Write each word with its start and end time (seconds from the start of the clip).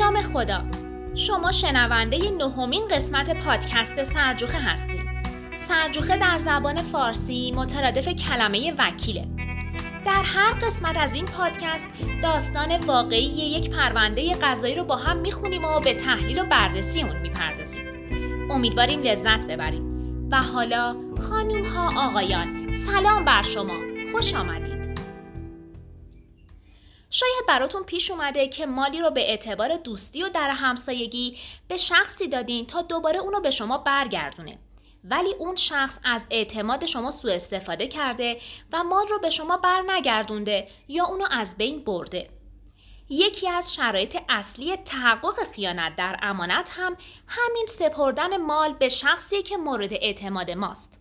نام 0.00 0.20
خدا. 0.20 0.64
شما 1.14 1.52
شنونده 1.52 2.18
نهمین 2.30 2.86
قسمت 2.86 3.44
پادکست 3.44 4.02
سرجوخه 4.02 4.58
هستید. 4.58 5.00
سرجوخه 5.56 6.16
در 6.16 6.38
زبان 6.38 6.76
فارسی 6.76 7.52
مترادف 7.56 8.08
کلمه 8.08 8.74
وکیله. 8.78 9.26
در 10.06 10.22
هر 10.22 10.52
قسمت 10.52 10.96
از 10.98 11.14
این 11.14 11.26
پادکست 11.26 11.88
داستان 12.22 12.76
واقعی 12.76 13.24
یک 13.24 13.70
پرونده 13.70 14.32
قضایی 14.32 14.74
رو 14.74 14.84
با 14.84 14.96
هم 14.96 15.16
می‌خونیم 15.16 15.64
و 15.64 15.80
به 15.80 15.94
تحلیل 15.94 16.38
و 16.40 16.44
بررسی 16.44 17.02
اون 17.02 17.16
می‌پردازیم. 17.16 17.82
امیدواریم 18.50 19.02
لذت 19.02 19.46
ببرید. 19.46 19.82
و 20.30 20.42
حالا 20.42 20.96
خانوم 21.28 21.64
ها 21.64 22.08
آقایان 22.08 22.74
سلام 22.74 23.24
بر 23.24 23.42
شما. 23.42 23.76
خوش 24.12 24.34
آمدید. 24.34 24.79
شاید 27.10 27.46
براتون 27.48 27.82
پیش 27.82 28.10
اومده 28.10 28.48
که 28.48 28.66
مالی 28.66 29.00
رو 29.00 29.10
به 29.10 29.20
اعتبار 29.20 29.76
دوستی 29.76 30.22
و 30.22 30.28
در 30.28 30.50
همسایگی 30.50 31.38
به 31.68 31.76
شخصی 31.76 32.28
دادین 32.28 32.66
تا 32.66 32.82
دوباره 32.82 33.18
اونو 33.18 33.40
به 33.40 33.50
شما 33.50 33.78
برگردونه 33.78 34.58
ولی 35.04 35.34
اون 35.38 35.56
شخص 35.56 35.98
از 36.04 36.26
اعتماد 36.30 36.86
شما 36.86 37.10
سوء 37.10 37.34
استفاده 37.34 37.88
کرده 37.88 38.40
و 38.72 38.84
مال 38.84 39.08
رو 39.08 39.18
به 39.18 39.30
شما 39.30 39.56
بر 39.56 39.82
نگردونده 39.88 40.68
یا 40.88 41.04
اونو 41.04 41.26
از 41.30 41.56
بین 41.56 41.84
برده. 41.84 42.30
یکی 43.08 43.48
از 43.48 43.74
شرایط 43.74 44.18
اصلی 44.28 44.76
تحقق 44.76 45.34
خیانت 45.54 45.96
در 45.96 46.18
امانت 46.22 46.70
هم 46.74 46.96
همین 47.26 47.66
سپردن 47.68 48.36
مال 48.36 48.72
به 48.72 48.88
شخصی 48.88 49.42
که 49.42 49.56
مورد 49.56 49.92
اعتماد 49.92 50.50
ماست. 50.50 50.99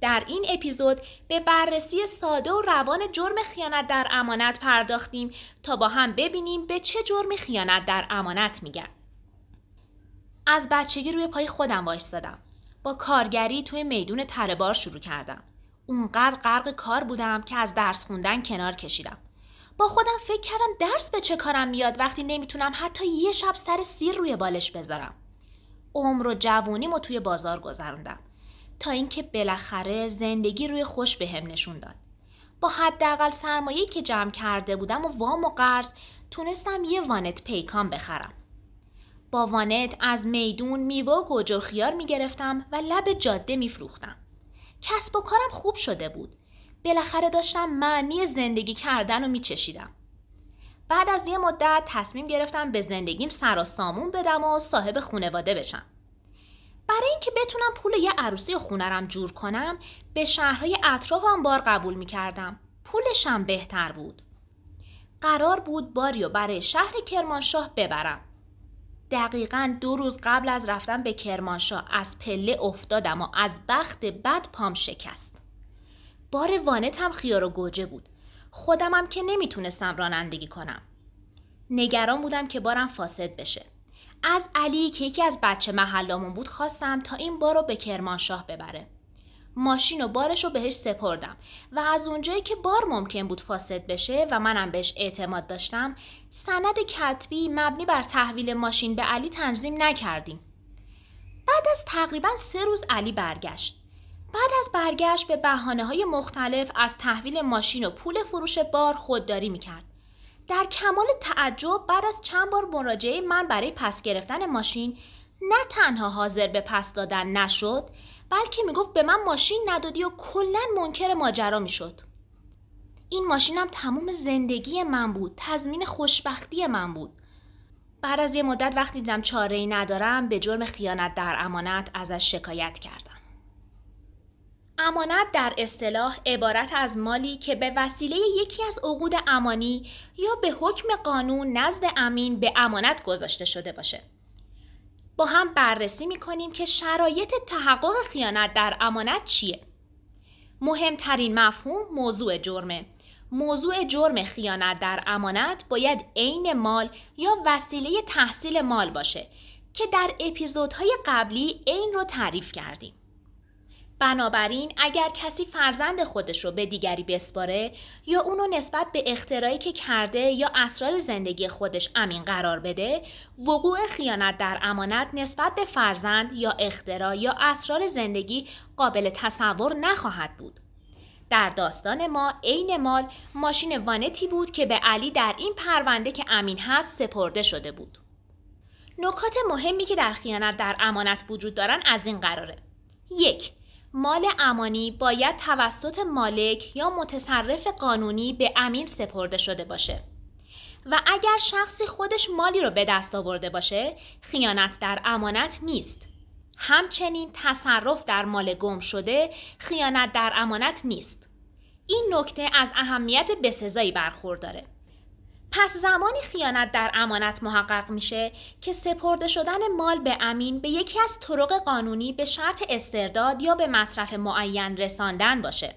در 0.00 0.24
این 0.26 0.46
اپیزود 0.48 1.00
به 1.28 1.40
بررسی 1.40 2.06
ساده 2.06 2.52
و 2.52 2.60
روان 2.60 3.12
جرم 3.12 3.36
خیانت 3.54 3.86
در 3.86 4.08
امانت 4.10 4.60
پرداختیم 4.60 5.30
تا 5.62 5.76
با 5.76 5.88
هم 5.88 6.12
ببینیم 6.12 6.66
به 6.66 6.80
چه 6.80 7.02
جرمی 7.02 7.36
خیانت 7.36 7.86
در 7.86 8.06
امانت 8.10 8.62
میگن. 8.62 8.88
از 10.46 10.68
بچگی 10.70 11.12
روی 11.12 11.26
پای 11.26 11.46
خودم 11.46 11.84
وایستادم. 11.84 12.38
با 12.82 12.94
کارگری 12.94 13.62
توی 13.62 13.84
میدون 13.84 14.24
تربار 14.24 14.74
شروع 14.74 14.98
کردم. 14.98 15.42
اونقدر 15.86 16.36
غرق 16.36 16.70
کار 16.70 17.04
بودم 17.04 17.42
که 17.42 17.56
از 17.56 17.74
درس 17.74 18.06
خوندن 18.06 18.42
کنار 18.42 18.72
کشیدم. 18.72 19.18
با 19.76 19.88
خودم 19.88 20.18
فکر 20.26 20.40
کردم 20.40 20.90
درس 20.90 21.10
به 21.10 21.20
چه 21.20 21.36
کارم 21.36 21.68
میاد 21.68 22.00
وقتی 22.00 22.22
نمی‌تونم 22.22 22.72
حتی 22.74 23.06
یه 23.06 23.32
شب 23.32 23.54
سر 23.54 23.82
سیر 23.82 24.14
روی 24.14 24.36
بالش 24.36 24.70
بذارم. 24.70 25.14
عمر 25.94 26.26
و 26.26 26.34
جوونیمو 26.34 26.98
توی 26.98 27.20
بازار 27.20 27.60
گذروندم 27.60 28.18
تا 28.80 28.90
اینکه 28.90 29.22
بالاخره 29.22 30.08
زندگی 30.08 30.68
روی 30.68 30.84
خوش 30.84 31.16
بهم 31.16 31.36
هم 31.36 31.46
نشون 31.46 31.78
داد. 31.78 31.94
با 32.60 32.68
حداقل 32.68 33.30
سرمایه‌ای 33.30 33.86
که 33.86 34.02
جمع 34.02 34.30
کرده 34.30 34.76
بودم 34.76 35.04
و 35.04 35.08
وام 35.08 35.44
و 35.44 35.48
قرض 35.48 35.92
تونستم 36.30 36.84
یه 36.84 37.00
وانت 37.00 37.44
پیکان 37.44 37.90
بخرم. 37.90 38.32
با 39.30 39.46
وانت 39.46 39.96
از 40.00 40.26
میدون 40.26 40.80
میوه 40.80 41.12
و 41.12 41.24
گوجه 41.24 41.56
و 41.56 41.60
خیار 41.60 41.94
می‌گرفتم 41.94 42.66
و 42.72 42.76
لب 42.76 43.12
جاده 43.12 43.56
میفروختم. 43.56 44.16
کسب 44.82 45.16
و 45.16 45.20
کارم 45.20 45.50
خوب 45.50 45.74
شده 45.74 46.08
بود. 46.08 46.36
بالاخره 46.84 47.30
داشتم 47.30 47.66
معنی 47.66 48.26
زندگی 48.26 48.74
کردن 48.74 49.24
و 49.24 49.28
میچشیدم. 49.28 49.90
بعد 50.88 51.08
از 51.08 51.28
یه 51.28 51.38
مدت 51.38 51.82
تصمیم 51.86 52.26
گرفتم 52.26 52.72
به 52.72 52.80
زندگیم 52.80 53.28
سر 53.28 53.58
و 53.58 53.64
سامون 53.64 54.10
بدم 54.10 54.44
و 54.44 54.58
صاحب 54.58 55.00
خونواده 55.00 55.54
بشم. 55.54 55.82
برای 56.88 57.10
اینکه 57.10 57.30
بتونم 57.36 57.74
پول 57.76 57.92
یه 57.92 58.10
عروسی 58.18 58.54
خونرم 58.54 59.06
جور 59.06 59.32
کنم 59.32 59.78
به 60.14 60.24
شهرهای 60.24 60.76
اطرافم 60.84 61.42
بار 61.42 61.62
قبول 61.66 61.94
می‌کردم. 61.94 62.60
پولشم 62.84 63.44
بهتر 63.44 63.92
بود. 63.92 64.22
قرار 65.20 65.60
بود 65.60 65.94
باریو 65.94 66.28
برای 66.28 66.62
شهر 66.62 67.00
کرمانشاه 67.06 67.70
ببرم. 67.76 68.20
دقیقا 69.10 69.76
دو 69.80 69.96
روز 69.96 70.18
قبل 70.22 70.48
از 70.48 70.68
رفتن 70.68 71.02
به 71.02 71.12
کرمانشاه 71.12 71.88
از 71.90 72.18
پله 72.18 72.56
افتادم 72.60 73.22
و 73.22 73.28
از 73.34 73.60
بخت 73.68 74.04
بد 74.04 74.48
پام 74.52 74.74
شکست. 74.74 75.42
بار 76.32 76.62
وانت 76.62 77.00
هم 77.00 77.12
خیار 77.12 77.44
و 77.44 77.50
گوجه 77.50 77.86
بود. 77.86 78.08
خودمم 78.50 79.06
که 79.06 79.22
نمی‌تونستم 79.22 79.96
رانندگی 79.96 80.46
کنم. 80.46 80.82
نگران 81.70 82.20
بودم 82.20 82.48
که 82.48 82.60
بارم 82.60 82.86
فاسد 82.86 83.36
بشه. 83.36 83.66
از 84.24 84.48
علی 84.54 84.90
که 84.90 85.04
یکی 85.04 85.22
از 85.22 85.38
بچه 85.42 85.72
محلامون 85.72 86.34
بود 86.34 86.48
خواستم 86.48 87.00
تا 87.00 87.16
این 87.16 87.38
بار 87.38 87.54
رو 87.54 87.62
به 87.62 87.76
کرمانشاه 87.76 88.46
ببره. 88.46 88.86
ماشین 89.56 90.04
و 90.04 90.08
بارش 90.08 90.44
رو 90.44 90.50
بهش 90.50 90.72
سپردم 90.72 91.36
و 91.72 91.80
از 91.80 92.08
اونجایی 92.08 92.40
که 92.42 92.54
بار 92.54 92.84
ممکن 92.88 93.28
بود 93.28 93.40
فاسد 93.40 93.86
بشه 93.86 94.26
و 94.30 94.40
منم 94.40 94.70
بهش 94.70 94.94
اعتماد 94.96 95.46
داشتم 95.46 95.96
سند 96.30 96.78
کتبی 96.88 97.48
مبنی 97.48 97.86
بر 97.86 98.02
تحویل 98.02 98.54
ماشین 98.54 98.94
به 98.94 99.02
علی 99.02 99.28
تنظیم 99.28 99.82
نکردیم. 99.82 100.40
بعد 101.46 101.64
از 101.72 101.84
تقریبا 101.84 102.28
سه 102.36 102.64
روز 102.64 102.84
علی 102.90 103.12
برگشت. 103.12 103.80
بعد 104.34 104.50
از 104.60 104.70
برگشت 104.74 105.28
به 105.28 105.36
بحانه 105.36 105.84
های 105.84 106.04
مختلف 106.04 106.70
از 106.74 106.98
تحویل 106.98 107.40
ماشین 107.40 107.84
و 107.84 107.90
پول 107.90 108.22
فروش 108.22 108.58
بار 108.58 108.94
خودداری 108.94 109.48
می‌کرد. 109.48 109.84
در 110.48 110.64
کمال 110.64 111.06
تعجب 111.20 111.86
بعد 111.88 112.04
از 112.04 112.20
چند 112.20 112.50
بار 112.50 112.64
مراجعه 112.64 113.20
من 113.20 113.48
برای 113.48 113.70
پس 113.70 114.02
گرفتن 114.02 114.46
ماشین 114.46 114.98
نه 115.42 115.64
تنها 115.70 116.08
حاضر 116.08 116.46
به 116.46 116.60
پس 116.60 116.92
دادن 116.92 117.26
نشد 117.26 117.90
بلکه 118.30 118.62
می‌گفت 118.66 118.92
به 118.92 119.02
من 119.02 119.18
ماشین 119.26 119.62
ندادی 119.66 120.04
و 120.04 120.10
کلا 120.18 120.60
منکر 120.76 121.14
ماجرا 121.14 121.58
می‌شد. 121.58 122.00
این 123.08 123.26
ماشینم 123.26 123.68
تمام 123.72 124.12
زندگی 124.12 124.82
من 124.82 125.12
بود 125.12 125.32
تضمین 125.36 125.84
خوشبختی 125.84 126.66
من 126.66 126.94
بود. 126.94 127.12
بعد 128.00 128.20
از 128.20 128.34
یه 128.34 128.42
مدت 128.42 128.72
وقتی 128.76 129.00
دیدم 129.00 129.22
چاره 129.22 129.56
ای 129.56 129.66
ندارم 129.66 130.28
به 130.28 130.38
جرم 130.38 130.64
خیانت 130.64 131.14
در 131.14 131.36
امانت 131.38 131.90
ازش 131.94 132.30
شکایت 132.30 132.78
کردم. 132.78 133.13
امانت 134.78 135.26
در 135.32 135.54
اصطلاح 135.58 136.18
عبارت 136.26 136.72
از 136.74 136.96
مالی 136.96 137.36
که 137.36 137.54
به 137.54 137.72
وسیله 137.76 138.16
یکی 138.42 138.62
از 138.62 138.78
عقود 138.78 139.14
امانی 139.26 139.90
یا 140.16 140.34
به 140.42 140.50
حکم 140.50 140.88
قانون 141.04 141.58
نزد 141.58 141.84
امین 141.96 142.40
به 142.40 142.52
امانت 142.56 143.02
گذاشته 143.02 143.44
شده 143.44 143.72
باشه. 143.72 144.02
با 145.16 145.24
هم 145.24 145.54
بررسی 145.54 146.06
می‌کنیم 146.06 146.52
که 146.52 146.64
شرایط 146.64 147.32
تحقق 147.46 147.94
خیانت 148.10 148.54
در 148.54 148.76
امانت 148.80 149.24
چیه. 149.24 149.60
مهمترین 150.60 151.38
مفهوم 151.38 151.94
موضوع 151.94 152.38
جرمه 152.38 152.84
موضوع 153.32 153.84
جرم 153.84 154.24
خیانت 154.24 154.80
در 154.80 155.04
امانت 155.06 155.64
باید 155.68 156.04
عین 156.16 156.52
مال 156.52 156.88
یا 157.16 157.30
وسیله 157.46 158.02
تحصیل 158.02 158.60
مال 158.60 158.90
باشه 158.90 159.26
که 159.74 159.86
در 159.86 160.10
اپیزودهای 160.20 160.96
قبلی 161.06 161.60
عین 161.66 161.92
رو 161.94 162.04
تعریف 162.04 162.52
کردیم. 162.52 162.94
بنابراین 163.98 164.72
اگر 164.76 165.08
کسی 165.08 165.44
فرزند 165.44 166.04
خودش 166.04 166.44
رو 166.44 166.52
به 166.52 166.66
دیگری 166.66 167.02
بسپاره 167.02 167.72
یا 168.06 168.20
اونو 168.20 168.46
نسبت 168.46 168.86
به 168.92 169.02
اختراعی 169.06 169.58
که 169.58 169.72
کرده 169.72 170.18
یا 170.18 170.50
اسرار 170.54 170.98
زندگی 170.98 171.48
خودش 171.48 171.90
امین 171.94 172.22
قرار 172.22 172.60
بده 172.60 173.02
وقوع 173.38 173.78
خیانت 173.90 174.38
در 174.38 174.58
امانت 174.62 175.08
نسبت 175.12 175.54
به 175.54 175.64
فرزند 175.64 176.32
یا 176.32 176.50
اختراع 176.50 177.16
یا 177.16 177.34
اسرار 177.40 177.86
زندگی 177.86 178.46
قابل 178.76 179.10
تصور 179.10 179.74
نخواهد 179.74 180.36
بود. 180.36 180.60
در 181.30 181.50
داستان 181.50 182.06
ما 182.06 182.32
عین 182.42 182.76
مال 182.76 183.08
ماشین 183.34 183.78
وانتی 183.78 184.26
بود 184.26 184.50
که 184.50 184.66
به 184.66 184.74
علی 184.74 185.10
در 185.10 185.34
این 185.38 185.54
پرونده 185.54 186.12
که 186.12 186.24
امین 186.28 186.58
هست 186.58 186.98
سپرده 186.98 187.42
شده 187.42 187.72
بود. 187.72 187.98
نکات 188.98 189.36
مهمی 189.48 189.84
که 189.84 189.96
در 189.96 190.10
خیانت 190.10 190.56
در 190.56 190.76
امانت 190.80 191.24
وجود 191.28 191.54
دارن 191.54 191.82
از 191.86 192.06
این 192.06 192.20
قراره. 192.20 192.56
یک 193.10 193.52
مال 193.96 194.26
امانی 194.38 194.90
باید 194.90 195.36
توسط 195.36 195.98
مالک 195.98 196.76
یا 196.76 196.90
متصرف 196.90 197.66
قانونی 197.66 198.32
به 198.32 198.52
امین 198.56 198.86
سپرده 198.86 199.36
شده 199.36 199.64
باشه. 199.64 200.04
و 200.86 201.00
اگر 201.06 201.36
شخصی 201.40 201.86
خودش 201.86 202.30
مالی 202.36 202.60
رو 202.60 202.70
به 202.70 202.84
دست 202.88 203.14
آورده 203.14 203.50
باشه 203.50 203.96
خیانت 204.20 204.78
در 204.80 205.00
امانت 205.04 205.58
نیست. 205.62 206.08
همچنین 206.58 207.30
تصرف 207.32 208.04
در 208.04 208.24
مال 208.24 208.54
گم 208.54 208.80
شده 208.80 209.30
خیانت 209.58 210.12
در 210.12 210.32
امانت 210.34 210.80
نیست. 210.84 211.28
این 211.86 212.06
نکته 212.12 212.50
از 212.54 212.72
اهمیت 212.76 213.30
بسزایی 213.42 213.92
برخورداره. 213.92 214.64
پس 215.56 215.76
زمانی 215.76 216.20
خیانت 216.20 216.72
در 216.72 216.90
امانت 216.94 217.42
محقق 217.42 217.90
میشه 217.90 218.32
که 218.60 218.72
سپرده 218.72 219.26
شدن 219.26 219.58
مال 219.76 219.98
به 219.98 220.16
امین 220.20 220.58
به 220.60 220.68
یکی 220.68 221.00
از 221.00 221.20
طرق 221.20 221.52
قانونی 221.52 222.12
به 222.12 222.24
شرط 222.24 222.62
استرداد 222.68 223.42
یا 223.42 223.54
به 223.54 223.66
مصرف 223.66 224.12
معین 224.12 224.76
رساندن 224.76 225.42
باشه. 225.42 225.74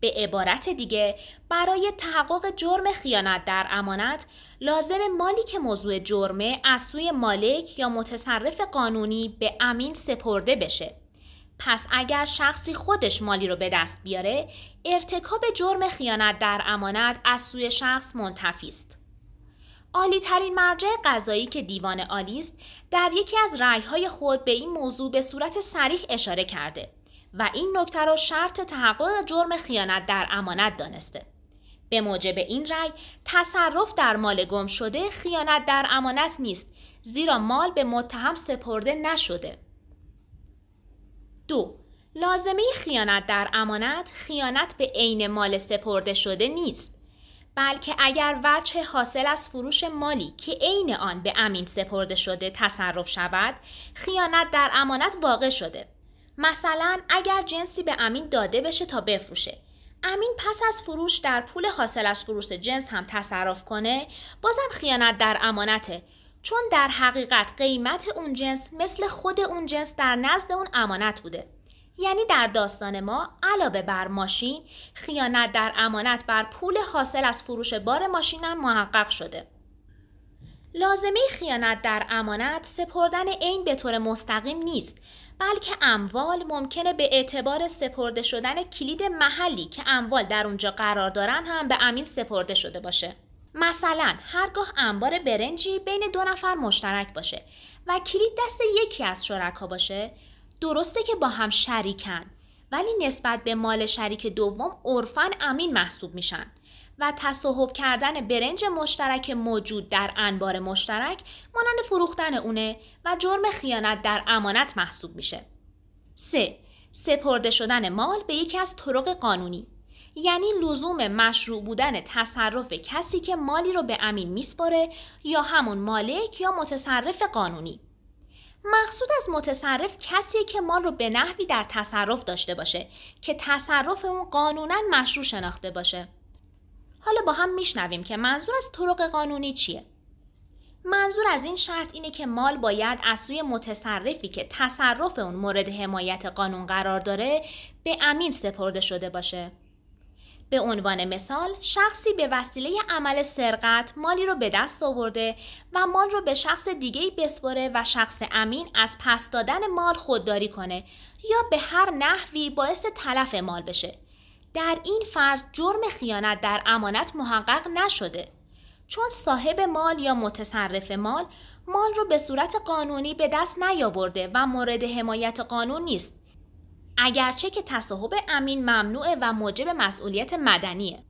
به 0.00 0.12
عبارت 0.16 0.68
دیگه 0.68 1.14
برای 1.48 1.92
تحقق 1.98 2.54
جرم 2.56 2.92
خیانت 2.92 3.44
در 3.44 3.66
امانت 3.70 4.26
لازم 4.60 4.98
مالی 5.18 5.44
که 5.44 5.58
موضوع 5.58 5.98
جرمه 5.98 6.60
از 6.64 6.80
سوی 6.80 7.10
مالک 7.10 7.78
یا 7.78 7.88
متصرف 7.88 8.60
قانونی 8.60 9.36
به 9.40 9.52
امین 9.60 9.94
سپرده 9.94 10.56
بشه. 10.56 10.94
پس 11.58 11.86
اگر 11.90 12.24
شخصی 12.24 12.74
خودش 12.74 13.22
مالی 13.22 13.48
رو 13.48 13.56
به 13.56 13.70
دست 13.72 14.00
بیاره 14.04 14.48
ارتکاب 14.84 15.44
جرم 15.54 15.88
خیانت 15.88 16.38
در 16.38 16.62
امانت 16.66 17.20
از 17.24 17.42
سوی 17.42 17.70
شخص 17.70 18.16
منتفی 18.16 18.68
است. 18.68 19.05
عالی 19.94 20.20
ترین 20.20 20.54
مرجع 20.54 20.88
قضایی 21.04 21.46
که 21.46 21.62
دیوان 21.62 22.00
عالی 22.00 22.38
است 22.38 22.58
در 22.90 23.10
یکی 23.14 23.36
از 23.44 23.60
رأیهای 23.60 24.08
خود 24.08 24.44
به 24.44 24.50
این 24.50 24.70
موضوع 24.70 25.10
به 25.10 25.22
صورت 25.22 25.60
صریح 25.60 26.00
اشاره 26.08 26.44
کرده 26.44 26.90
و 27.34 27.50
این 27.54 27.76
نکته 27.76 28.04
را 28.04 28.16
شرط 28.16 28.60
تحقق 28.60 29.24
جرم 29.26 29.56
خیانت 29.56 30.06
در 30.06 30.26
امانت 30.30 30.76
دانسته. 30.76 31.26
به 31.88 32.00
موجب 32.00 32.38
این 32.38 32.66
رأی 32.66 32.90
تصرف 33.24 33.94
در 33.94 34.16
مال 34.16 34.44
گم 34.44 34.66
شده 34.66 35.10
خیانت 35.10 35.64
در 35.66 35.86
امانت 35.90 36.36
نیست 36.38 36.72
زیرا 37.02 37.38
مال 37.38 37.70
به 37.70 37.84
متهم 37.84 38.34
سپرده 38.34 38.94
نشده. 38.94 39.58
دو 41.48 41.76
لازمه 42.14 42.62
خیانت 42.74 43.26
در 43.26 43.50
امانت 43.52 44.10
خیانت 44.14 44.74
به 44.78 44.92
عین 44.94 45.26
مال 45.26 45.58
سپرده 45.58 46.14
شده 46.14 46.48
نیست 46.48 46.95
بلکه 47.56 47.94
اگر 47.98 48.40
وجه 48.44 48.84
حاصل 48.84 49.26
از 49.26 49.48
فروش 49.48 49.84
مالی 49.84 50.34
که 50.36 50.52
عین 50.52 50.94
آن 50.94 51.22
به 51.22 51.32
امین 51.36 51.66
سپرده 51.66 52.14
شده 52.14 52.50
تصرف 52.50 53.08
شود 53.08 53.54
خیانت 53.94 54.50
در 54.50 54.70
امانت 54.72 55.16
واقع 55.22 55.48
شده. 55.48 55.88
مثلا 56.38 56.98
اگر 57.08 57.42
جنسی 57.42 57.82
به 57.82 57.96
امین 57.98 58.28
داده 58.28 58.60
بشه 58.60 58.86
تا 58.86 59.00
بفروشه. 59.00 59.58
امین 60.02 60.32
پس 60.38 60.60
از 60.68 60.82
فروش 60.82 61.18
در 61.18 61.40
پول 61.40 61.66
حاصل 61.66 62.06
از 62.06 62.24
فروش 62.24 62.48
جنس 62.48 62.88
هم 62.88 63.04
تصرف 63.08 63.64
کنه 63.64 64.06
بازم 64.42 64.68
خیانت 64.72 65.18
در 65.18 65.38
امانته. 65.40 66.02
چون 66.42 66.62
در 66.72 66.88
حقیقت 66.88 67.52
قیمت 67.56 68.08
اون 68.16 68.32
جنس 68.32 68.68
مثل 68.72 69.06
خود 69.06 69.40
اون 69.40 69.66
جنس 69.66 69.96
در 69.96 70.16
نزد 70.16 70.52
اون 70.52 70.66
امانت 70.74 71.20
بوده. 71.20 71.55
یعنی 71.98 72.24
در 72.24 72.46
داستان 72.46 73.00
ما 73.00 73.28
علاوه 73.42 73.82
بر 73.82 74.08
ماشین 74.08 74.62
خیانت 74.94 75.52
در 75.52 75.72
امانت 75.76 76.24
بر 76.26 76.42
پول 76.42 76.78
حاصل 76.92 77.24
از 77.24 77.42
فروش 77.42 77.74
بار 77.74 78.06
ماشین 78.06 78.44
هم 78.44 78.60
محقق 78.60 79.10
شده. 79.10 79.46
لازمه 80.74 81.20
خیانت 81.30 81.82
در 81.82 82.06
امانت 82.10 82.66
سپردن 82.66 83.28
عین 83.28 83.64
به 83.64 83.74
طور 83.74 83.98
مستقیم 83.98 84.58
نیست 84.58 84.98
بلکه 85.38 85.72
اموال 85.82 86.44
ممکنه 86.44 86.92
به 86.92 87.08
اعتبار 87.12 87.68
سپرده 87.68 88.22
شدن 88.22 88.62
کلید 88.62 89.02
محلی 89.02 89.64
که 89.64 89.82
اموال 89.86 90.22
در 90.22 90.46
اونجا 90.46 90.70
قرار 90.70 91.10
دارن 91.10 91.44
هم 91.46 91.68
به 91.68 91.76
امین 91.80 92.04
سپرده 92.04 92.54
شده 92.54 92.80
باشه. 92.80 93.16
مثلا 93.54 94.14
هرگاه 94.32 94.72
انبار 94.76 95.18
برنجی 95.18 95.78
بین 95.78 96.02
دو 96.12 96.24
نفر 96.24 96.54
مشترک 96.54 97.14
باشه 97.14 97.42
و 97.86 97.98
کلید 97.98 98.32
دست 98.46 98.60
یکی 98.84 99.04
از 99.04 99.26
شرکا 99.26 99.66
باشه 99.66 100.10
درسته 100.60 101.02
که 101.02 101.14
با 101.14 101.28
هم 101.28 101.50
شریکن 101.50 102.24
ولی 102.72 102.88
نسبت 103.06 103.44
به 103.44 103.54
مال 103.54 103.86
شریک 103.86 104.26
دوم 104.26 104.76
عرفا 104.84 105.30
امین 105.40 105.72
محسوب 105.72 106.14
میشن 106.14 106.46
و 106.98 107.12
تصاحب 107.16 107.72
کردن 107.72 108.28
برنج 108.28 108.64
مشترک 108.64 109.30
موجود 109.30 109.88
در 109.88 110.10
انبار 110.16 110.58
مشترک 110.58 111.22
مانند 111.54 111.78
فروختن 111.88 112.34
اونه 112.34 112.76
و 113.04 113.16
جرم 113.18 113.50
خیانت 113.52 114.02
در 114.02 114.22
امانت 114.26 114.76
محسوب 114.76 115.16
میشه. 115.16 115.40
3. 116.14 116.56
سپرده 116.92 117.50
شدن 117.50 117.88
مال 117.88 118.22
به 118.26 118.34
یکی 118.34 118.58
از 118.58 118.76
طرق 118.76 119.08
قانونی 119.08 119.66
یعنی 120.14 120.46
لزوم 120.62 121.08
مشروع 121.08 121.62
بودن 121.62 122.00
تصرف 122.00 122.72
کسی 122.72 123.20
که 123.20 123.36
مالی 123.36 123.72
رو 123.72 123.82
به 123.82 123.98
امین 124.00 124.28
میسپره 124.28 124.88
یا 125.24 125.42
همون 125.42 125.78
مالک 125.78 126.40
یا 126.40 126.52
متصرف 126.52 127.22
قانونی 127.22 127.80
مقصود 128.70 129.08
از 129.22 129.28
متصرف 129.30 129.96
کسیه 130.00 130.44
که 130.44 130.60
مال 130.60 130.82
رو 130.82 130.90
به 130.90 131.10
نحوی 131.10 131.46
در 131.46 131.66
تصرف 131.68 132.24
داشته 132.24 132.54
باشه 132.54 132.86
که 133.20 133.34
تصرف 133.40 134.04
اون 134.04 134.24
قانونا 134.24 134.74
مشروع 134.90 135.24
شناخته 135.24 135.70
باشه. 135.70 136.08
حالا 137.00 137.20
با 137.26 137.32
هم 137.32 137.54
میشنویم 137.54 138.04
که 138.04 138.16
منظور 138.16 138.54
از 138.58 138.70
طرق 138.72 139.10
قانونی 139.10 139.52
چیه. 139.52 139.84
منظور 140.84 141.24
از 141.30 141.44
این 141.44 141.56
شرط 141.56 141.94
اینه 141.94 142.10
که 142.10 142.26
مال 142.26 142.56
باید 142.56 142.98
از 143.04 143.20
سوی 143.20 143.42
متصرفی 143.42 144.28
که 144.28 144.46
تصرف 144.50 145.18
اون 145.18 145.34
مورد 145.34 145.68
حمایت 145.68 146.26
قانون 146.26 146.66
قرار 146.66 147.00
داره 147.00 147.44
به 147.84 147.96
امین 148.00 148.30
سپرده 148.30 148.80
شده 148.80 149.10
باشه. 149.10 149.50
به 150.50 150.60
عنوان 150.60 151.04
مثال 151.04 151.50
شخصی 151.60 152.12
به 152.12 152.28
وسیله 152.32 152.70
عمل 152.88 153.22
سرقت 153.22 153.92
مالی 153.96 154.26
رو 154.26 154.34
به 154.34 154.50
دست 154.54 154.82
آورده 154.82 155.36
و 155.72 155.86
مال 155.86 156.10
رو 156.10 156.20
به 156.20 156.34
شخص 156.34 156.68
دیگه 156.68 157.10
بسپره 157.18 157.70
و 157.74 157.84
شخص 157.84 158.22
امین 158.32 158.68
از 158.74 158.96
پس 159.00 159.30
دادن 159.30 159.66
مال 159.66 159.94
خودداری 159.94 160.48
کنه 160.48 160.84
یا 161.30 161.38
به 161.50 161.58
هر 161.58 161.90
نحوی 161.90 162.50
باعث 162.50 162.86
تلف 162.94 163.34
مال 163.34 163.62
بشه. 163.62 163.98
در 164.54 164.78
این 164.84 165.02
فرض 165.12 165.44
جرم 165.52 165.80
خیانت 165.98 166.40
در 166.40 166.62
امانت 166.66 167.16
محقق 167.16 167.68
نشده. 167.68 168.28
چون 168.88 169.10
صاحب 169.10 169.60
مال 169.60 169.98
یا 169.98 170.14
متصرف 170.14 170.90
مال 170.90 171.26
مال 171.68 171.94
رو 171.96 172.04
به 172.04 172.18
صورت 172.18 172.56
قانونی 172.64 173.14
به 173.14 173.28
دست 173.32 173.58
نیاورده 173.58 174.30
و 174.34 174.46
مورد 174.46 174.84
حمایت 174.84 175.40
قانون 175.40 175.82
نیست. 175.82 176.14
اگرچه 176.98 177.50
که 177.50 177.62
تصاحب 177.62 178.14
امین 178.28 178.60
ممنوعه 178.60 179.16
و 179.20 179.32
موجب 179.32 179.68
مسئولیت 179.68 180.32
مدنیه. 180.32 181.04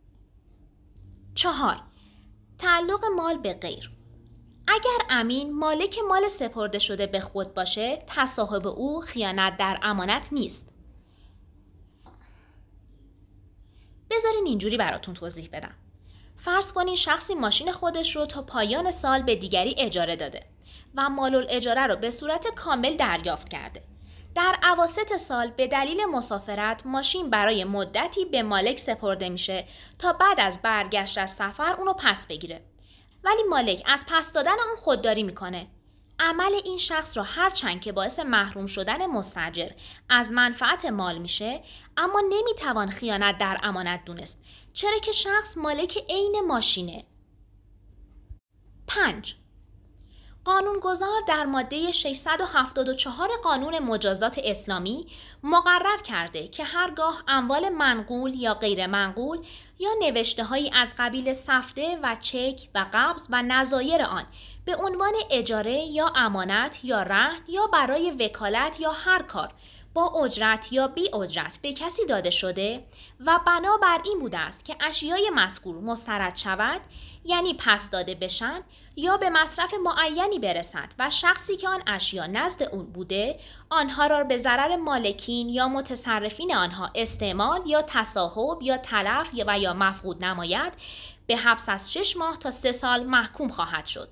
چهار 1.35 1.83
تعلق 2.59 3.05
مال 3.17 3.38
به 3.38 3.53
غیر 3.55 3.91
اگر 4.69 4.99
امین 5.11 5.59
مالک 5.59 5.99
مال 6.09 6.29
سپرده 6.29 6.79
شده 6.79 7.06
به 7.06 7.21
خود 7.21 7.55
باشه 7.55 8.05
تصاحب 8.06 8.67
او 8.67 9.00
خیانت 9.00 9.56
در 9.56 9.79
امانت 9.83 10.29
نیست. 10.33 10.73
بذارین 14.11 14.47
اینجوری 14.47 14.77
براتون 14.77 15.15
توضیح 15.15 15.49
بدم. 15.53 15.75
فرض 16.37 16.73
کنین 16.73 16.97
شخصی 16.97 17.35
ماشین 17.35 17.73
خودش 17.73 18.17
رو 18.17 18.27
تا 18.27 18.43
پایان 18.43 18.91
سال 18.91 19.23
به 19.23 19.37
دیگری 19.37 19.75
اجاره 19.79 20.17
داده 20.17 20.43
و 20.94 21.09
مال 21.09 21.47
اجاره 21.49 21.87
رو 21.87 21.97
به 21.97 22.11
صورت 22.11 22.47
کامل 22.55 22.97
دریافت 22.97 23.49
کرده. 23.49 23.82
در 24.37 24.59
عواست 24.62 25.17
سال 25.17 25.50
به 25.50 25.67
دلیل 25.67 26.05
مسافرت 26.06 26.87
ماشین 26.87 27.31
برای 27.31 27.65
مدتی 27.65 28.25
به 28.25 28.43
مالک 28.43 28.79
سپرده 28.79 29.29
میشه 29.29 29.67
تا 29.99 30.12
بعد 30.12 30.41
از 30.41 30.62
برگشت 30.62 31.19
از 31.19 31.31
سفر 31.31 31.75
اونو 31.75 31.93
پس 31.93 32.27
بگیره. 32.27 32.65
ولی 33.25 33.43
مالک 33.50 33.83
از 33.87 34.05
پس 34.09 34.33
دادن 34.33 34.53
اون 34.67 34.77
خودداری 34.77 35.23
می‌کنه. 35.23 35.67
عمل 36.21 36.53
این 36.65 36.79
شخص 36.79 37.17
را 37.17 37.23
هرچند 37.23 37.81
که 37.81 37.93
باعث 37.93 38.19
محروم 38.19 38.67
شدن 38.67 39.06
مستجر 39.06 39.69
از 40.09 40.33
منفعت 40.33 40.85
مال 40.85 41.19
میشه 41.19 41.62
اما 41.97 42.23
نمی‌توان 42.31 42.91
خیانت 42.91 43.39
در 43.39 43.61
امانت 43.62 44.05
دونست 44.05 44.41
چرا 44.73 44.99
که 44.99 45.12
شخص 45.12 45.56
مالک 45.56 45.99
عین 46.09 46.41
ماشینه 46.47 47.05
5 48.87 49.37
قانونگذار 50.46 51.22
در 51.29 51.44
ماده 51.44 51.93
674 51.93 53.29
قانون 53.44 53.79
مجازات 53.79 54.41
اسلامی 54.44 55.06
مقرر 55.43 55.96
کرده 56.05 56.48
که 56.48 56.65
هرگاه 56.65 57.22
اموال 57.29 57.69
منقول 57.69 58.34
یا 58.34 58.55
غیر 58.55 58.86
منقول 58.86 59.46
یا 59.79 59.91
نوشته 60.03 60.44
هایی 60.44 60.70
از 60.74 60.94
قبیل 60.98 61.32
سفته 61.32 61.98
و 62.03 62.17
چک 62.20 62.69
و 62.74 62.86
قبض 62.93 63.26
و 63.31 63.43
نظایر 63.43 64.03
آن 64.03 64.24
به 64.65 64.76
عنوان 64.76 65.12
اجاره 65.31 65.79
یا 65.79 66.12
امانت 66.17 66.84
یا 66.84 67.03
رهن 67.03 67.41
یا 67.48 67.67
برای 67.67 68.10
وکالت 68.10 68.81
یا 68.81 68.93
هر 68.93 69.22
کار 69.22 69.53
با 69.96 70.24
اجرت 70.24 70.72
یا 70.72 70.88
بی 70.88 71.15
اجرت 71.15 71.58
به 71.62 71.72
کسی 71.72 72.06
داده 72.06 72.31
شده 72.31 72.84
و 73.26 73.41
بنابر 73.46 74.00
این 74.05 74.19
بوده 74.19 74.38
است 74.38 74.65
که 74.65 74.76
اشیای 74.81 75.31
مذکور 75.34 75.81
مسترد 75.81 76.36
شود 76.36 76.81
یعنی 77.24 77.55
پس 77.55 77.91
داده 77.91 78.15
بشن 78.15 78.60
یا 78.96 79.17
به 79.17 79.31
مصرف 79.31 79.74
معینی 79.74 80.38
برسند 80.38 80.94
و 80.98 81.10
شخصی 81.10 81.56
که 81.56 81.69
آن 81.69 81.82
اشیا 81.86 82.26
نزد 82.26 82.62
او 82.62 82.82
بوده 82.82 83.41
آنها 83.70 84.06
را 84.06 84.24
به 84.24 84.36
ضرر 84.36 84.76
مالکین 84.76 85.48
یا 85.48 85.69
متصرفین 85.69 86.55
آنها 86.55 86.91
استعمال 86.94 87.62
یا 87.67 87.82
تصاحب 87.82 88.62
یا 88.62 88.76
تلف 88.76 89.31
و 89.46 89.58
یا 89.58 89.74
مفقود 89.74 90.24
نماید 90.24 90.72
به 91.26 91.36
حبس 91.36 91.69
از 91.69 91.93
6 91.93 92.17
ماه 92.17 92.38
تا 92.38 92.50
3 92.50 92.72
سال 92.72 93.05
محکوم 93.05 93.48
خواهد 93.48 93.86
شد. 93.86 94.08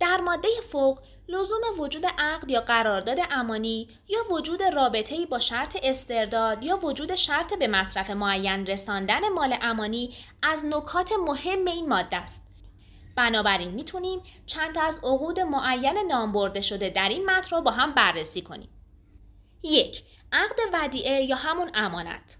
در 0.00 0.20
ماده 0.20 0.48
فوق 0.72 0.98
لزوم 1.28 1.60
وجود 1.78 2.06
عقد 2.18 2.50
یا 2.50 2.60
قرارداد 2.60 3.18
امانی 3.30 3.88
یا 4.08 4.18
وجود 4.30 4.62
رابطه‌ای 4.62 5.26
با 5.26 5.38
شرط 5.38 5.76
استرداد 5.82 6.62
یا 6.62 6.76
وجود 6.76 7.14
شرط 7.14 7.54
به 7.58 7.66
مصرف 7.66 8.10
معین 8.10 8.66
رساندن 8.66 9.28
مال 9.28 9.56
امانی 9.62 10.14
از 10.42 10.64
نکات 10.64 11.12
مهم 11.26 11.64
این 11.64 11.88
ماده 11.88 12.16
است. 12.16 12.42
بنابراین 13.16 13.70
می‌تونیم 13.70 14.20
چند 14.46 14.74
تا 14.74 14.82
از 14.82 14.98
عقود 14.98 15.40
معین 15.40 15.98
نام 16.08 16.32
برده 16.32 16.60
شده 16.60 16.90
در 16.90 17.08
این 17.08 17.30
متن 17.30 17.56
رو 17.56 17.62
با 17.62 17.70
هم 17.70 17.94
بررسی 17.94 18.42
کنیم. 18.42 18.68
یک 19.62 20.04
عقد 20.32 20.56
ودیعه 20.72 21.22
یا 21.22 21.36
همون 21.36 21.70
امانت 21.74 22.38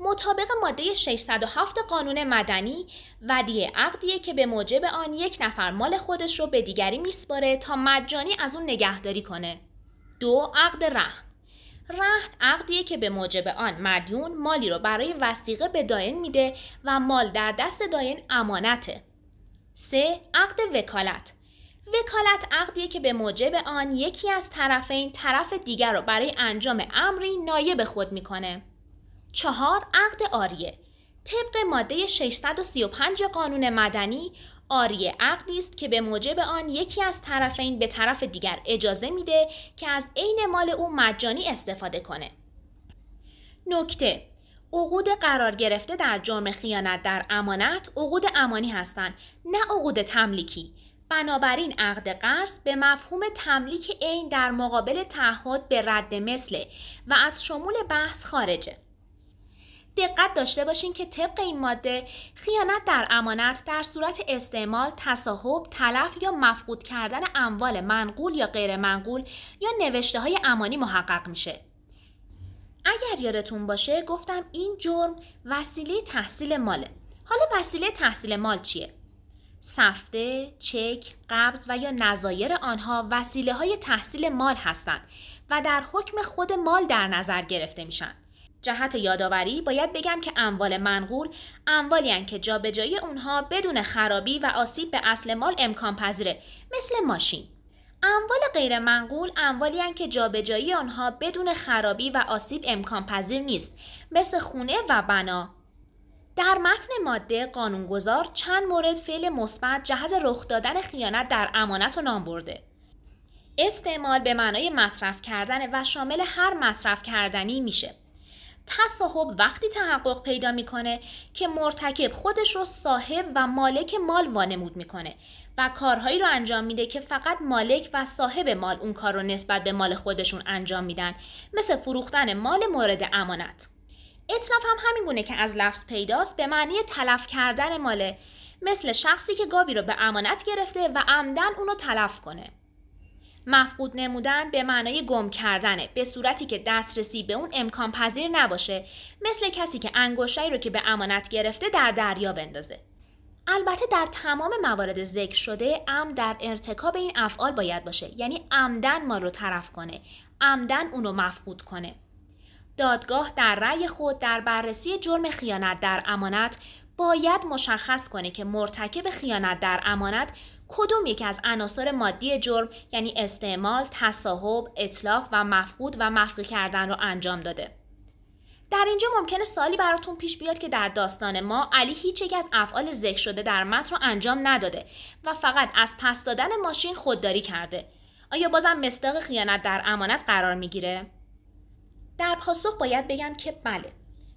مطابق 0.00 0.46
ماده 0.62 0.94
607 0.94 1.78
قانون 1.78 2.24
مدنی 2.24 2.86
ودیه 3.22 3.72
عقدیه 3.74 4.18
که 4.18 4.34
به 4.34 4.46
موجب 4.46 4.84
آن 4.84 5.12
یک 5.12 5.38
نفر 5.40 5.70
مال 5.70 5.98
خودش 5.98 6.40
رو 6.40 6.46
به 6.46 6.62
دیگری 6.62 6.98
میسپاره 6.98 7.56
تا 7.56 7.76
مجانی 7.76 8.36
از 8.38 8.56
اون 8.56 8.64
نگهداری 8.64 9.22
کنه. 9.22 9.60
دو 10.20 10.52
عقد 10.54 10.84
رهن 10.84 11.24
رهن 11.88 12.28
عقدیه 12.40 12.84
که 12.84 12.96
به 12.96 13.08
موجب 13.08 13.48
آن 13.48 13.74
مدیون 13.74 14.36
مالی 14.36 14.70
رو 14.70 14.78
برای 14.78 15.14
وسیقه 15.20 15.68
به 15.68 15.82
داین 15.82 16.20
میده 16.20 16.54
و 16.84 17.00
مال 17.00 17.30
در 17.30 17.54
دست 17.58 17.82
داین 17.92 18.20
امانته. 18.30 19.02
3. 19.74 20.20
عقد 20.34 20.60
وکالت 20.74 21.32
وکالت 21.86 22.48
عقدیه 22.52 22.88
که 22.88 23.00
به 23.00 23.12
موجب 23.12 23.54
آن 23.66 23.96
یکی 23.96 24.30
از 24.30 24.50
طرفین 24.50 25.12
طرف 25.12 25.52
دیگر 25.52 25.92
را 25.92 26.00
برای 26.00 26.32
انجام 26.38 26.88
امری 26.94 27.36
نایب 27.36 27.84
خود 27.84 28.12
می‌کنه. 28.12 28.62
چهار 29.36 29.86
عقد 29.94 30.22
آریه. 30.32 30.78
طبق 31.24 31.56
ماده 31.70 32.06
635 32.06 33.22
قانون 33.22 33.70
مدنی 33.70 34.32
آریه 34.68 35.14
عقدی 35.20 35.58
است 35.58 35.76
که 35.76 35.88
به 35.88 36.00
موجب 36.00 36.38
آن 36.38 36.68
یکی 36.68 37.02
از 37.02 37.22
طرفین 37.22 37.78
به 37.78 37.86
طرف 37.86 38.22
دیگر 38.22 38.60
اجازه 38.66 39.10
میده 39.10 39.48
که 39.76 39.88
از 39.88 40.06
عین 40.16 40.46
مال 40.50 40.70
او 40.70 40.96
مجانی 40.96 41.48
استفاده 41.48 42.00
کنه. 42.00 42.30
نکته 43.66 44.22
عقود 44.72 45.08
قرار 45.08 45.54
گرفته 45.54 45.96
در 45.96 46.18
جرم 46.18 46.52
خیانت 46.52 47.02
در 47.02 47.26
امانت 47.30 47.88
عقود 47.96 48.24
امانی 48.34 48.70
هستند 48.70 49.14
نه 49.44 49.58
عقود 49.70 50.02
تملیکی. 50.02 50.72
بنابراین 51.08 51.74
عقد 51.78 52.08
قرض 52.08 52.58
به 52.58 52.76
مفهوم 52.76 53.20
تملیک 53.34 53.96
عین 54.02 54.28
در 54.28 54.50
مقابل 54.50 55.04
تعهد 55.04 55.68
به 55.68 55.82
رد 55.82 56.14
مثله 56.14 56.66
و 57.06 57.14
از 57.24 57.44
شمول 57.44 57.74
بحث 57.90 58.26
خارجه. 58.26 58.85
دقت 59.96 60.34
داشته 60.34 60.64
باشین 60.64 60.92
که 60.92 61.06
طبق 61.06 61.40
این 61.40 61.58
ماده 61.58 62.06
خیانت 62.34 62.84
در 62.86 63.06
امانت 63.10 63.62
در 63.66 63.82
صورت 63.82 64.20
استعمال، 64.28 64.90
تصاحب، 64.96 65.66
تلف 65.70 66.16
یا 66.22 66.30
مفقود 66.30 66.82
کردن 66.82 67.20
اموال 67.34 67.80
منقول 67.80 68.34
یا 68.34 68.46
غیر 68.46 68.76
منقول 68.76 69.24
یا 69.60 69.70
نوشته 69.80 70.20
های 70.20 70.38
امانی 70.44 70.76
محقق 70.76 71.28
میشه. 71.28 71.60
اگر 72.84 73.22
یادتون 73.22 73.66
باشه 73.66 74.02
گفتم 74.02 74.44
این 74.52 74.76
جرم 74.78 75.16
وسیله 75.44 76.02
تحصیل 76.02 76.56
ماله. 76.56 76.90
حالا 77.24 77.60
وسیله 77.60 77.90
تحصیل 77.90 78.36
مال 78.36 78.58
چیه؟ 78.58 78.94
سفته، 79.60 80.52
چک، 80.58 81.14
قبض 81.30 81.64
و 81.68 81.78
یا 81.78 81.90
نظایر 81.90 82.52
آنها 82.54 83.08
وسیله 83.10 83.52
های 83.52 83.76
تحصیل 83.76 84.28
مال 84.28 84.54
هستند 84.54 85.00
و 85.50 85.60
در 85.64 85.84
حکم 85.92 86.22
خود 86.22 86.52
مال 86.52 86.86
در 86.86 87.08
نظر 87.08 87.42
گرفته 87.42 87.84
میشن. 87.84 88.14
جهت 88.66 88.94
یادآوری 88.94 89.60
باید 89.60 89.92
بگم 89.92 90.20
که 90.20 90.32
اموال 90.36 90.76
منقول 90.76 91.28
اموالی 91.66 92.24
که 92.24 92.38
جابجایی 92.38 92.98
اونها 92.98 93.42
بدون 93.42 93.82
خرابی 93.82 94.38
و 94.38 94.46
آسیب 94.46 94.90
به 94.90 95.00
اصل 95.04 95.34
مال 95.34 95.54
امکان 95.58 95.96
پذیره 95.96 96.38
مثل 96.76 96.94
ماشین. 97.06 97.48
اموال 98.02 98.40
غیر 98.54 98.78
منقول 98.78 99.30
اموالی 99.36 99.94
که 99.94 100.08
جابجایی 100.08 100.74
آنها 100.74 101.10
بدون 101.10 101.54
خرابی 101.54 102.10
و 102.10 102.24
آسیب 102.28 102.62
امکان 102.64 103.06
پذیر 103.06 103.42
نیست 103.42 103.78
مثل 104.12 104.38
خونه 104.38 104.76
و 104.88 105.02
بنا. 105.02 105.54
در 106.36 106.58
متن 106.58 106.92
ماده 107.04 107.46
قانونگذار 107.46 108.28
چند 108.32 108.62
مورد 108.62 108.94
فعل 108.94 109.28
مثبت 109.28 109.82
جهت 109.84 110.12
رخ 110.22 110.48
دادن 110.48 110.80
خیانت 110.80 111.28
در 111.28 111.50
امانت 111.54 111.98
و 111.98 112.02
نام 112.02 112.24
برده. 112.24 112.62
استعمال 113.58 114.18
به 114.18 114.34
معنای 114.34 114.70
مصرف 114.70 115.22
کردن 115.22 115.80
و 115.80 115.84
شامل 115.84 116.22
هر 116.26 116.54
مصرف 116.54 117.02
کردنی 117.02 117.60
میشه. 117.60 117.94
تصاحب 118.66 119.34
وقتی 119.38 119.68
تحقق 119.68 120.22
پیدا 120.22 120.52
می‌کنه 120.52 121.00
که 121.34 121.48
مرتکب 121.48 122.12
خودش 122.12 122.56
رو 122.56 122.64
صاحب 122.64 123.32
و 123.34 123.46
مالک 123.46 123.94
مال 123.94 124.28
وانمود 124.28 124.76
می‌کنه 124.76 125.14
و 125.58 125.70
کارهایی 125.76 126.18
رو 126.18 126.26
انجام 126.26 126.64
میده 126.64 126.86
که 126.86 127.00
فقط 127.00 127.38
مالک 127.40 127.90
و 127.92 128.04
صاحب 128.04 128.48
مال 128.48 128.76
اون 128.80 128.92
کار 128.92 129.14
رو 129.14 129.22
نسبت 129.22 129.64
به 129.64 129.72
مال 129.72 129.94
خودشون 129.94 130.42
انجام 130.46 130.84
میدن 130.84 131.14
مثل 131.54 131.76
فروختن 131.76 132.34
مال 132.34 132.66
مورد 132.72 133.08
امانت. 133.12 133.68
اطلاف 134.28 134.64
هم 134.64 134.76
همین 134.88 135.04
گونه 135.04 135.22
که 135.22 135.34
از 135.34 135.56
لفظ 135.56 135.84
پیداست 135.84 136.36
به 136.36 136.46
معنی 136.46 136.82
تلف 136.82 137.26
کردن 137.26 137.76
ماله 137.76 138.18
مثل 138.62 138.92
شخصی 138.92 139.34
که 139.34 139.46
گاوی 139.46 139.74
رو 139.74 139.82
به 139.82 139.94
امانت 139.98 140.44
گرفته 140.44 140.88
و 140.88 141.02
عمدن 141.08 141.54
اونو 141.58 141.74
تلف 141.74 142.20
کنه. 142.20 142.50
مفقود 143.46 143.92
نمودن 143.94 144.50
به 144.50 144.62
معنای 144.62 145.06
گم 145.06 145.30
کردنه 145.30 145.88
به 145.94 146.04
صورتی 146.04 146.46
که 146.46 146.62
دسترسی 146.66 147.22
به 147.22 147.32
اون 147.32 147.48
امکان 147.52 147.92
پذیر 147.92 148.28
نباشه 148.28 148.84
مثل 149.24 149.50
کسی 149.50 149.78
که 149.78 149.90
انگشتری 149.94 150.50
رو 150.50 150.56
که 150.56 150.70
به 150.70 150.82
امانت 150.86 151.28
گرفته 151.28 151.68
در 151.68 151.90
دریا 151.90 152.32
بندازه. 152.32 152.80
البته 153.46 153.86
در 153.92 154.06
تمام 154.12 154.50
موارد 154.62 155.04
ذکر 155.04 155.36
شده 155.36 155.80
ام 155.88 156.12
در 156.12 156.36
ارتکاب 156.40 156.96
این 156.96 157.12
افعال 157.16 157.52
باید 157.52 157.84
باشه 157.84 158.10
یعنی 158.16 158.44
عمدن 158.50 159.06
ما 159.06 159.18
رو 159.18 159.30
طرف 159.30 159.72
کنه 159.72 160.00
عمدن 160.40 160.86
اون 160.86 161.04
رو 161.04 161.12
مفقود 161.12 161.62
کنه. 161.62 161.94
دادگاه 162.76 163.32
در 163.36 163.54
رأی 163.54 163.88
خود 163.88 164.18
در 164.18 164.40
بررسی 164.40 164.98
جرم 164.98 165.30
خیانت 165.30 165.80
در 165.80 166.02
امانت 166.06 166.58
باید 166.96 167.46
مشخص 167.46 168.08
کنه 168.08 168.30
که 168.30 168.44
مرتکب 168.44 169.10
خیانت 169.10 169.60
در 169.60 169.80
امانت 169.84 170.32
کدوم 170.68 171.06
یکی 171.06 171.24
از 171.24 171.40
عناصر 171.44 171.92
مادی 171.92 172.38
جرم 172.38 172.68
یعنی 172.92 173.14
استعمال، 173.16 173.86
تصاحب، 173.90 174.68
اطلاف 174.76 175.28
و 175.32 175.44
مفقود 175.44 175.96
و 175.98 176.10
مفقی 176.10 176.44
کردن 176.44 176.88
رو 176.88 176.96
انجام 177.00 177.40
داده. 177.40 177.76
در 178.70 178.84
اینجا 178.88 179.08
ممکنه 179.18 179.44
سالی 179.44 179.76
براتون 179.76 180.16
پیش 180.16 180.38
بیاد 180.38 180.58
که 180.58 180.68
در 180.68 180.88
داستان 180.88 181.40
ما 181.40 181.70
علی 181.72 181.94
هیچ 181.94 182.22
یک 182.22 182.32
از 182.32 182.48
افعال 182.52 182.92
ذکر 182.92 183.18
شده 183.18 183.42
در 183.42 183.64
متن 183.64 183.96
رو 183.96 184.02
انجام 184.02 184.40
نداده 184.42 184.86
و 185.24 185.34
فقط 185.34 185.70
از 185.74 185.94
پس 185.98 186.24
دادن 186.24 186.56
ماشین 186.62 186.94
خودداری 186.94 187.40
کرده. 187.40 187.88
آیا 188.32 188.48
بازم 188.48 188.80
مصداق 188.80 189.20
خیانت 189.20 189.62
در 189.62 189.82
امانت 189.84 190.24
قرار 190.26 190.54
می‌گیره؟ 190.54 191.10
در 192.18 192.36
پاسخ 192.40 192.78
باید 192.78 193.08
بگم 193.08 193.34
که 193.34 193.52
بله. 193.52 193.92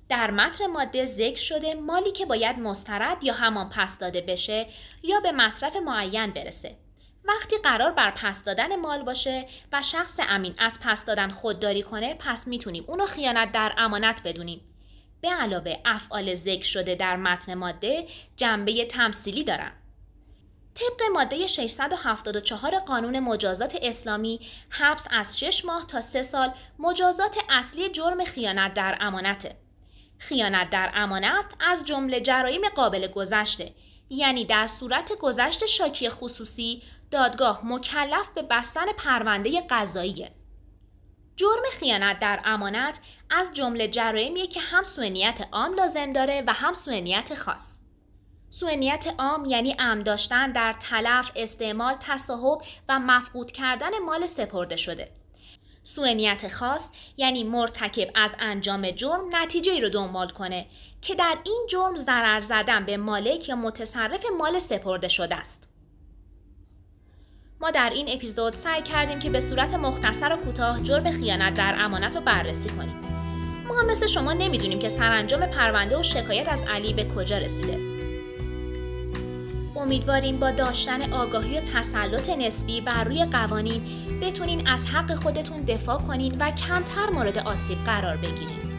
در 0.10 0.32
متن 0.32 0.68
ماده 0.68 1.06
ذکر 1.06 1.40
شده 1.40 1.76
مالی 1.76 2.12
که 2.12 2.26
باید 2.26 2.60
مسترد 2.60 3.24
یا 3.24 3.34
همان 3.34 3.70
پس 3.70 3.98
داده 3.98 4.22
بشه 4.22 4.68
یا 5.04 5.20
به 5.20 5.32
مصرف 5.32 5.76
معین 5.76 6.32
برسه. 6.32 6.78
وقتی 7.26 7.58
قرار 7.58 7.92
بر 7.92 8.12
پس 8.12 8.44
دادن 8.44 8.76
مال 8.76 9.04
باشه 9.04 9.46
و 9.74 9.82
شخص 9.82 10.20
امین 10.30 10.56
از 10.58 10.80
پس 10.82 11.06
دادن 11.06 11.30
خودداری 11.30 11.84
کنه 11.84 12.16
پس 12.20 12.48
می‌تونیم 12.48 12.84
اونو 12.88 13.06
خیانت 13.06 13.52
در 13.52 13.74
امانت 13.78 14.22
بدونیم. 14.24 14.62
به 15.22 15.30
علاوه 15.30 15.76
افعال 15.86 16.36
ذکر 16.36 16.66
شده 16.66 16.96
در 16.96 17.16
متن 17.16 17.54
ماده 17.54 18.08
جنبه 18.36 18.86
تمثیلی 18.86 19.44
دارن. 19.44 19.72
طبق 20.74 21.02
ماده 21.14 21.48
674 21.48 22.80
قانون 22.80 23.20
مجازات 23.20 23.78
اسلامی 23.82 24.40
حبس 24.70 25.08
از 25.12 25.40
6 25.40 25.66
ماه 25.66 25.86
تا 25.86 26.02
3 26.02 26.24
سال 26.24 26.54
مجازات 26.80 27.38
اصلی 27.50 27.90
جرم 27.90 28.24
خیانت 28.24 28.74
در 28.74 28.98
امانته. 29.02 29.69
خیانت 30.20 30.70
در 30.70 30.92
امانت 30.94 31.46
از 31.60 31.86
جمله 31.86 32.22
جرایم 32.22 32.70
قابل 32.76 33.08
گذشته 33.08 33.74
یعنی 34.10 34.46
در 34.46 34.68
صورت 34.68 35.14
گذشت 35.14 35.66
شاکی 35.66 36.10
خصوصی 36.10 36.84
دادگاه 37.12 37.62
مکلف 37.66 38.30
به 38.30 38.42
بستن 38.42 38.86
پرونده 38.98 39.62
قضاییه. 39.70 40.32
جرم 41.36 41.64
خیانت 41.72 42.20
در 42.20 42.42
امانت 42.46 43.00
از 43.30 43.54
جمله 43.54 43.88
جرایمیه 43.88 44.48
که 44.48 44.60
هم 44.60 44.84
سوء 44.84 45.32
عام 45.52 45.74
لازم 45.74 46.14
داره 46.14 46.44
و 46.48 46.54
هم 46.54 46.74
سوء 46.74 47.22
خاص. 47.38 47.80
سوء 48.50 48.98
عام 49.20 49.46
یعنی 49.46 49.76
ام 49.80 50.04
داشتن 50.04 50.52
در 50.52 50.74
تلف، 50.74 51.32
استعمال، 51.36 51.96
تصاحب 52.00 52.62
و 52.90 53.00
مفقود 53.00 53.52
کردن 53.52 54.00
مال 54.06 54.26
سپرده 54.26 54.76
شده. 54.76 55.12
سوء 55.90 56.36
خاص 56.52 56.90
یعنی 57.18 57.44
مرتکب 57.44 58.10
از 58.16 58.36
انجام 58.40 58.92
جرم 58.92 59.22
نتیجه 59.32 59.72
ای 59.72 59.82
رو 59.82 59.90
دنبال 59.90 60.30
کنه 60.30 60.66
که 61.02 61.16
در 61.16 61.38
این 61.44 61.66
جرم 61.70 61.98
ضرر 61.98 62.40
زدن 62.40 62.86
به 62.86 62.98
مالک 62.98 63.50
یا 63.50 63.56
متصرف 63.56 64.26
مال 64.38 64.60
سپرده 64.60 65.08
شده 65.08 65.36
است. 65.36 65.70
ما 67.62 67.72
در 67.72 67.90
این 67.90 68.10
اپیزود 68.10 68.54
سعی 68.54 68.82
کردیم 68.82 69.20
که 69.20 69.30
به 69.30 69.40
صورت 69.40 69.74
مختصر 69.74 70.34
و 70.34 70.38
کوتاه 70.38 70.84
جرم 70.84 71.12
خیانت 71.12 71.54
در 71.54 71.76
امانت 71.80 72.16
رو 72.16 72.22
بررسی 72.22 72.70
کنیم. 72.70 73.00
ما 73.68 73.80
هم 73.80 73.92
مثل 73.92 74.08
شما 74.08 74.34
نمی‌دونیم 74.34 74.80
که 74.80 74.90
سرانجام 74.90 75.46
پرونده 75.46 76.00
و 76.00 76.04
شکایت 76.04 76.50
از 76.50 76.64
علی 76.64 76.94
به 76.94 77.06
کجا 77.16 77.38
رسیده. 77.38 77.80
امیدواریم 79.76 80.40
با 80.40 80.52
داشتن 80.52 81.14
آگاهی 81.14 81.58
و 81.58 81.62
تسلط 81.62 82.30
نسبی 82.30 82.82
بر 82.82 83.04
روی 83.04 83.26
قوانین 83.26 84.09
بتونین 84.22 84.68
از 84.68 84.86
حق 84.86 85.16
خودتون 85.16 85.62
دفاع 85.62 85.98
کنین 85.98 86.36
و 86.40 86.52
کمتر 86.52 87.10
مورد 87.10 87.38
آسیب 87.38 87.84
قرار 87.84 88.18
بگیرید. 88.18 88.70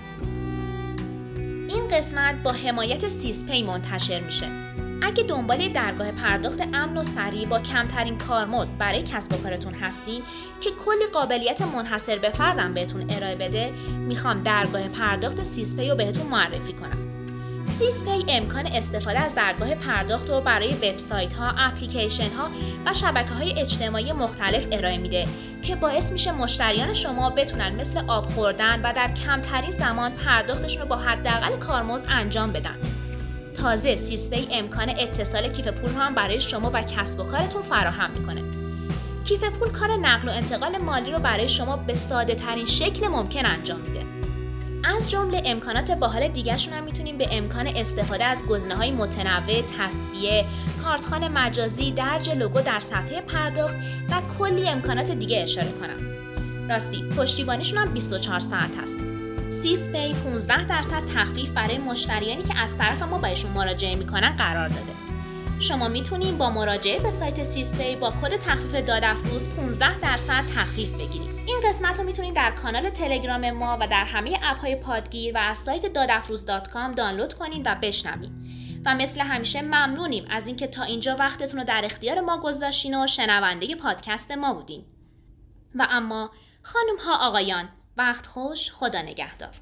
این 1.68 1.88
قسمت 1.88 2.42
با 2.42 2.52
حمایت 2.52 3.08
سیسپی 3.08 3.62
منتشر 3.62 4.20
میشه. 4.20 4.46
اگه 5.02 5.22
دنبال 5.22 5.68
درگاه 5.68 6.12
پرداخت 6.12 6.60
امن 6.72 6.96
و 6.96 7.02
سریع 7.02 7.48
با 7.48 7.60
کمترین 7.60 8.18
کارمزد 8.18 8.78
برای 8.78 9.02
کسب 9.02 9.32
و 9.32 9.36
کارتون 9.36 9.74
هستین 9.74 10.22
که 10.60 10.70
کلی 10.70 11.06
قابلیت 11.12 11.62
منحصر 11.62 12.18
به 12.18 12.30
فردم 12.30 12.72
بهتون 12.72 13.10
ارائه 13.10 13.36
بده 13.36 13.72
می‌خوام 14.08 14.42
درگاه 14.42 14.88
پرداخت 14.88 15.44
سیسپی 15.44 15.90
رو 15.90 15.96
بهتون 15.96 16.26
معرفی 16.26 16.72
کنم 16.72 17.09
سیسپی 17.80 18.24
امکان 18.28 18.66
استفاده 18.66 19.20
از 19.20 19.34
درگاه 19.34 19.74
پرداخت 19.74 20.30
رو 20.30 20.40
برای 20.40 20.74
وبسایت 20.74 21.34
ها، 21.34 21.54
اپلیکیشن 21.58 22.30
ها 22.30 22.48
و 22.86 22.92
شبکه 22.92 23.30
های 23.30 23.60
اجتماعی 23.60 24.12
مختلف 24.12 24.66
ارائه 24.72 24.98
میده 24.98 25.26
که 25.62 25.76
باعث 25.76 26.12
میشه 26.12 26.32
مشتریان 26.32 26.94
شما 26.94 27.30
بتونن 27.30 27.76
مثل 27.76 28.04
آب 28.06 28.26
خوردن 28.26 28.80
و 28.82 28.92
در 28.92 29.14
کمترین 29.14 29.70
زمان 29.70 30.12
پرداختشون 30.12 30.82
رو 30.82 30.88
با 30.88 30.96
حداقل 30.96 31.56
کارمزد 31.56 32.06
انجام 32.08 32.52
بدن. 32.52 32.76
تازه 33.54 33.96
سیسپی 33.96 34.48
امکان 34.50 34.88
اتصال 34.88 35.48
کیف 35.48 35.68
پول 35.68 35.90
رو 35.90 35.98
هم 35.98 36.14
برای 36.14 36.40
شما 36.40 36.70
و 36.74 36.82
کسب 36.82 37.20
و 37.20 37.24
کارتون 37.24 37.62
فراهم 37.62 38.10
می‌کنه 38.10 38.42
کیف 39.24 39.44
پول 39.44 39.68
کار 39.68 39.96
نقل 39.96 40.28
و 40.28 40.32
انتقال 40.32 40.78
مالی 40.78 41.12
رو 41.12 41.18
برای 41.18 41.48
شما 41.48 41.76
به 41.76 41.94
ساده 41.94 42.34
ترین 42.34 42.64
شکل 42.64 43.08
ممکن 43.08 43.46
انجام 43.46 43.80
میده 43.80 44.19
از 45.00 45.10
جمله 45.10 45.42
امکانات 45.44 45.90
باحال 45.90 46.28
دیگرشون 46.28 46.74
هم 46.74 46.84
می‌تونیم 46.84 47.18
به 47.18 47.28
امکان 47.30 47.66
استفاده 47.66 48.24
از 48.24 48.46
گزینه 48.46 48.74
های 48.74 48.90
متنوع 48.90 49.62
تصویه، 49.78 50.44
کارتخان 50.84 51.28
مجازی، 51.28 51.92
درج 51.92 52.30
لوگو 52.30 52.60
در 52.60 52.80
صفحه 52.80 53.20
پرداخت 53.20 53.76
و 54.10 54.14
کلی 54.38 54.68
امکانات 54.68 55.10
دیگه 55.10 55.42
اشاره 55.42 55.68
کنم. 55.68 56.10
راستی 56.68 57.02
پشتیبانیشون 57.02 57.78
هم 57.78 57.92
24 57.92 58.40
ساعت 58.40 58.78
هست. 58.82 58.96
سیسپی 59.62 60.12
15 60.12 60.66
درصد 60.66 61.04
تخفیف 61.14 61.50
برای 61.50 61.78
مشتریانی 61.78 62.42
که 62.42 62.58
از 62.58 62.76
طرف 62.76 63.02
ما 63.02 63.18
بهشون 63.18 63.50
مراجعه 63.50 63.96
می‌کنن 63.96 64.30
قرار 64.30 64.68
داده. 64.68 64.92
شما 65.60 65.88
می‌تونید 65.88 66.38
با 66.38 66.50
مراجعه 66.50 67.00
به 67.00 67.10
سایت 67.10 67.42
سیسپی 67.42 67.96
با 67.96 68.10
کد 68.10 68.36
تخفیف 68.36 68.74
دادافروز 68.74 69.48
15 69.48 69.98
درصد 69.98 70.44
تخفیف 70.56 70.94
بگیرید. 70.94 71.30
این 71.46 71.60
قسمت 71.64 71.98
رو 71.98 72.04
می‌تونید 72.04 72.34
در 72.34 72.50
کانال 72.50 72.90
تلگرام 72.90 73.50
ما 73.50 73.78
و 73.80 73.86
در 73.86 74.04
همه 74.04 74.38
اپ 74.42 74.58
های 74.58 74.76
پادگیر 74.76 75.34
و 75.34 75.38
از 75.38 75.58
سایت 75.58 75.86
دادافروز.com 75.86 76.94
دانلود 76.96 77.34
کنید 77.34 77.62
و 77.66 77.76
بشنوید. 77.82 78.32
و 78.86 78.94
مثل 78.94 79.20
همیشه 79.20 79.62
ممنونیم 79.62 80.26
از 80.30 80.46
اینکه 80.46 80.66
تا 80.66 80.82
اینجا 80.82 81.16
وقتتون 81.16 81.60
رو 81.60 81.66
در 81.66 81.82
اختیار 81.84 82.20
ما 82.20 82.40
گذاشتین 82.40 83.04
و 83.04 83.06
شنونده 83.06 83.74
پادکست 83.74 84.32
ما 84.32 84.54
بودین. 84.54 84.84
و 85.74 85.86
اما 85.90 86.30
خانم 86.62 86.96
ها 87.06 87.28
آقایان 87.28 87.68
وقت 87.96 88.26
خوش 88.26 88.70
خدا 88.72 89.02
نگهدار 89.02 89.54